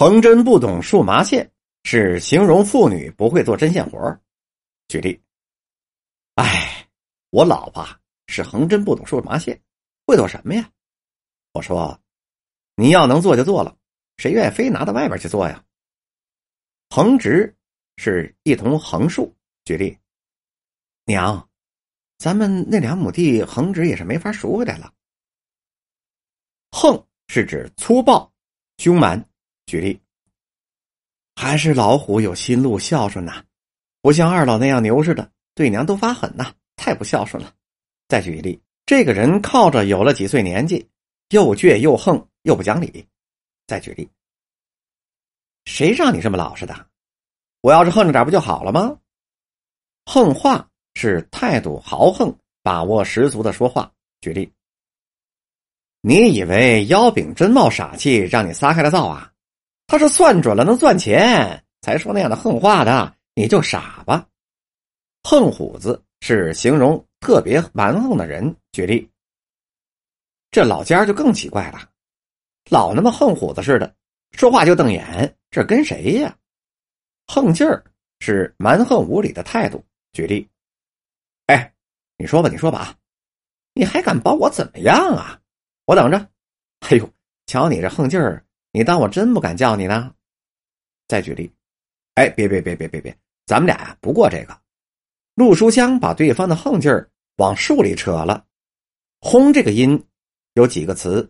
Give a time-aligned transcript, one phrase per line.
[0.00, 1.52] 横针不懂数麻线，
[1.84, 4.18] 是形容妇女不会做针线活
[4.88, 5.22] 举例，
[6.36, 6.88] 哎，
[7.28, 7.86] 我老婆
[8.26, 9.60] 是横针不懂数麻线，
[10.06, 10.70] 会做什么呀？
[11.52, 12.00] 我说，
[12.76, 13.76] 你要能做就做了，
[14.16, 15.62] 谁愿意非拿到外边去做呀？
[16.88, 17.54] 横直
[17.98, 19.36] 是一同横竖。
[19.66, 19.98] 举例，
[21.04, 21.46] 娘，
[22.16, 24.94] 咱们那两亩地横直也是没法赎回来了。
[26.70, 28.32] 横是指粗暴、
[28.78, 29.22] 凶蛮。
[29.70, 30.00] 举例，
[31.36, 33.44] 还是老虎有心路孝顺呐，
[34.02, 37.54] 不像二老那样牛似的，对娘都发狠呐，太不孝顺了。
[38.08, 40.88] 再举例，这个人靠着有了几岁年纪，
[41.28, 43.06] 又倔又横又不讲理。
[43.68, 44.10] 再举例，
[45.66, 46.88] 谁让你这么老实的？
[47.60, 48.98] 我要是横着点不就好了吗？
[50.04, 53.92] 横话是态度豪横、把握十足的说话。
[54.20, 54.52] 举例，
[56.00, 59.32] 你以为腰柄真冒傻气，让你撒开了造啊？
[59.90, 64.24] 他是算准了能赚钱，才说那样的横话的，你就傻吧。
[65.24, 68.54] 横虎子是形容特别蛮横的人。
[68.70, 69.10] 举例，
[70.52, 71.90] 这老家就更奇怪了，
[72.70, 73.92] 老那么横虎子似的，
[74.30, 76.38] 说话就瞪眼，这跟谁呀？
[77.26, 77.82] 横劲儿
[78.20, 79.84] 是蛮横无理的态度。
[80.12, 80.48] 举例，
[81.46, 81.74] 哎，
[82.16, 82.94] 你说吧，你说吧啊，
[83.74, 85.40] 你还敢把我怎么样啊？
[85.84, 86.28] 我等着。
[86.78, 87.12] 哎呦，
[87.46, 88.46] 瞧你这横劲儿！
[88.72, 90.14] 你当我真不敢叫你呢？
[91.08, 91.52] 再举例，
[92.14, 94.60] 哎，别别别别别别，咱们俩呀不过这个。
[95.34, 98.46] 陆书香把对方的横劲儿往树里扯了。
[99.20, 100.02] 轰这个音
[100.54, 101.28] 有几个词？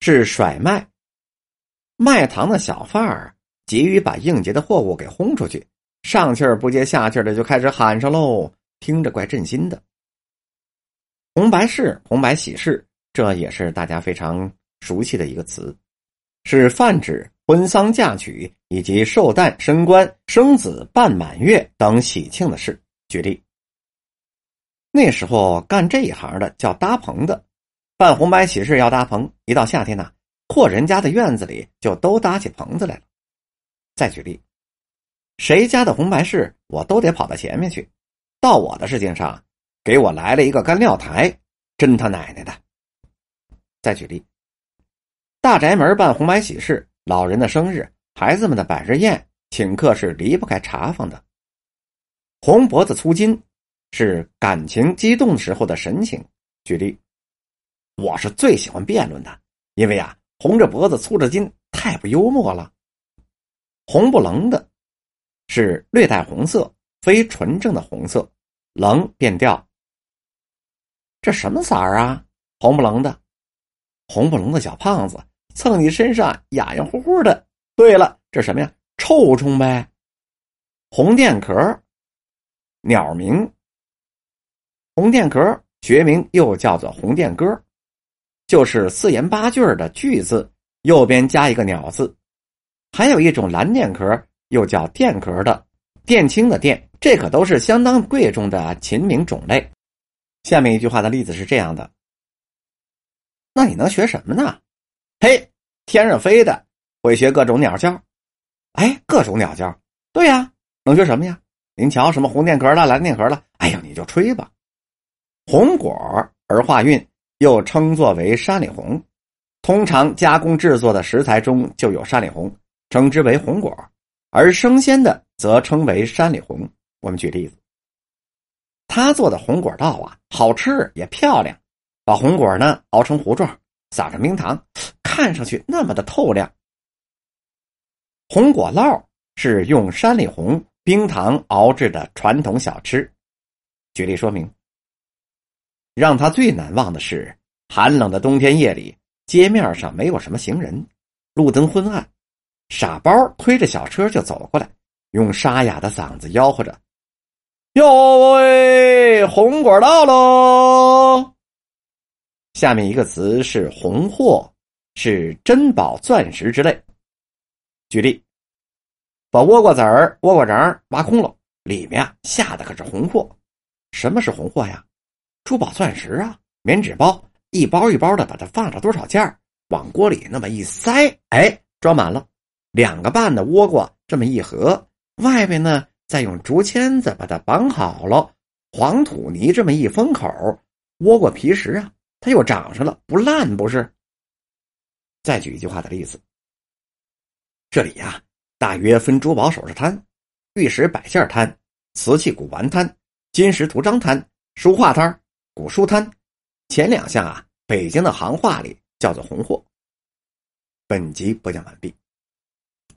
[0.00, 0.88] 是甩卖。
[1.96, 3.36] 卖糖的小贩儿
[3.66, 5.64] 急于把应节的货物给轰出去，
[6.02, 9.80] 上气不接下气的就开始喊上喽，听着怪震心的。
[11.34, 15.76] 红白事、红白喜事，这也是大家非常熟悉的一个词。
[16.50, 22.82] 是泛指婚丧嫁娶以及寿诞、升官、生子、办满月等喜庆的事。
[23.06, 23.40] 举例，
[24.90, 27.44] 那时候干这一行的叫搭棚的，
[27.96, 29.32] 办红白喜事要搭棚。
[29.44, 30.10] 一到夏天呐，
[30.48, 33.02] 阔人家的院子里就都搭起棚子来了。
[33.94, 34.40] 再举例，
[35.38, 37.88] 谁家的红白事，我都得跑到前面去。
[38.40, 39.40] 到我的事情上，
[39.84, 41.32] 给我来了一个干料台，
[41.78, 42.52] 真他奶奶的！
[43.82, 44.20] 再举例。
[45.42, 51.24] 大宅门办红白喜事，老人的生日，孩子们的百日宴，请客是离不开茶房的。
[52.42, 53.42] 红脖子粗筋，
[53.92, 56.22] 是感情激动时候的神情。
[56.64, 56.94] 举例，
[57.96, 59.40] 我是最喜欢辩论的，
[59.76, 62.70] 因为啊，红着脖子粗着筋，太不幽默了。
[63.86, 64.68] 红不棱的，
[65.48, 68.30] 是略带红色，非纯正的红色，
[68.74, 69.66] 棱变调。
[71.22, 72.22] 这什么色儿啊？
[72.58, 73.18] 红不棱的，
[74.06, 75.18] 红不棱的小胖子。
[75.60, 77.46] 蹭你身上痒痒乎乎的。
[77.76, 78.72] 对了，这什么呀？
[78.96, 79.86] 臭虫呗。
[80.90, 81.54] 红电壳，
[82.80, 83.46] 鸟鸣。
[84.94, 87.44] 红电壳学名又叫做红电歌，
[88.46, 90.50] 就是四言八句的句字，
[90.80, 92.16] 右边加一个鸟字。
[92.96, 95.62] 还有一种蓝电壳，又叫电壳的，
[96.06, 99.70] 电青的电，这可都是相当贵重的禽鸣种类。
[100.44, 101.90] 下面一句话的例子是这样的：
[103.52, 104.58] 那你能学什么呢？
[105.22, 105.52] 嘿，
[105.84, 106.64] 天上飞的
[107.02, 108.00] 会学各种鸟叫，
[108.72, 109.78] 哎，各种鸟叫，
[110.14, 110.50] 对呀，
[110.82, 111.38] 能学什么呀？
[111.74, 114.50] 您瞧，什么红电壳了、蓝电壳了，哎呀，你就吹吧。
[115.44, 115.92] 红果
[116.46, 118.98] 儿化韵，又称作为山里红，
[119.60, 122.50] 通常加工制作的食材中就有山里红，
[122.88, 123.76] 称之为红果
[124.30, 126.66] 而生鲜的则称为山里红。
[127.00, 127.58] 我们举例子，
[128.88, 131.54] 他做的红果道啊，好吃也漂亮，
[132.06, 133.54] 把红果呢熬成糊状。
[133.92, 134.56] 撒上冰糖，
[135.20, 136.50] 看上去那么的透亮。
[138.30, 139.04] 红果烙
[139.36, 143.12] 是用山里红、冰糖熬制的传统小吃。
[143.92, 144.50] 举例说明，
[145.94, 147.36] 让他最难忘的是
[147.68, 150.86] 寒冷的冬天夜里，街面上没有什么行人，
[151.34, 152.08] 路灯昏暗，
[152.70, 154.70] 傻包推着小车就走过来，
[155.10, 156.80] 用沙哑的嗓子吆喝着
[157.74, 161.34] ：“哟喂，红果到喽！”
[162.54, 164.50] 下面一个词是红货，
[164.94, 166.82] 是珍宝、钻石之类。
[167.88, 168.22] 举例，
[169.30, 171.34] 把倭瓜子儿、倭瓜瓤挖空了，
[171.64, 173.28] 里面啊下的可是红货。
[173.92, 174.84] 什么是红货呀？
[175.44, 179.36] 珠宝、钻石啊，棉纸包，一包一包的把它放着多少件
[179.68, 182.26] 往锅里那么一塞，哎，装满了。
[182.72, 184.86] 两个半的倭瓜这么一盒，
[185.22, 188.32] 外边呢再用竹签子把它绑好了，
[188.72, 190.28] 黄土泥这么一封口，
[190.98, 191.92] 倭瓜皮实啊。
[192.20, 193.90] 它又长上了，不烂不是？
[195.22, 196.20] 再举一句话的例子：
[197.70, 198.22] 这里呀，
[198.58, 200.06] 大约分珠宝首饰摊、
[200.54, 201.58] 玉石摆件摊、
[201.94, 202.96] 瓷器古玩摊、
[203.32, 205.20] 金石图章摊、书画摊、
[205.54, 206.10] 古书摊。
[206.68, 209.62] 前两项啊，北京的行话里叫做红货。
[210.86, 211.94] 本集播讲完毕。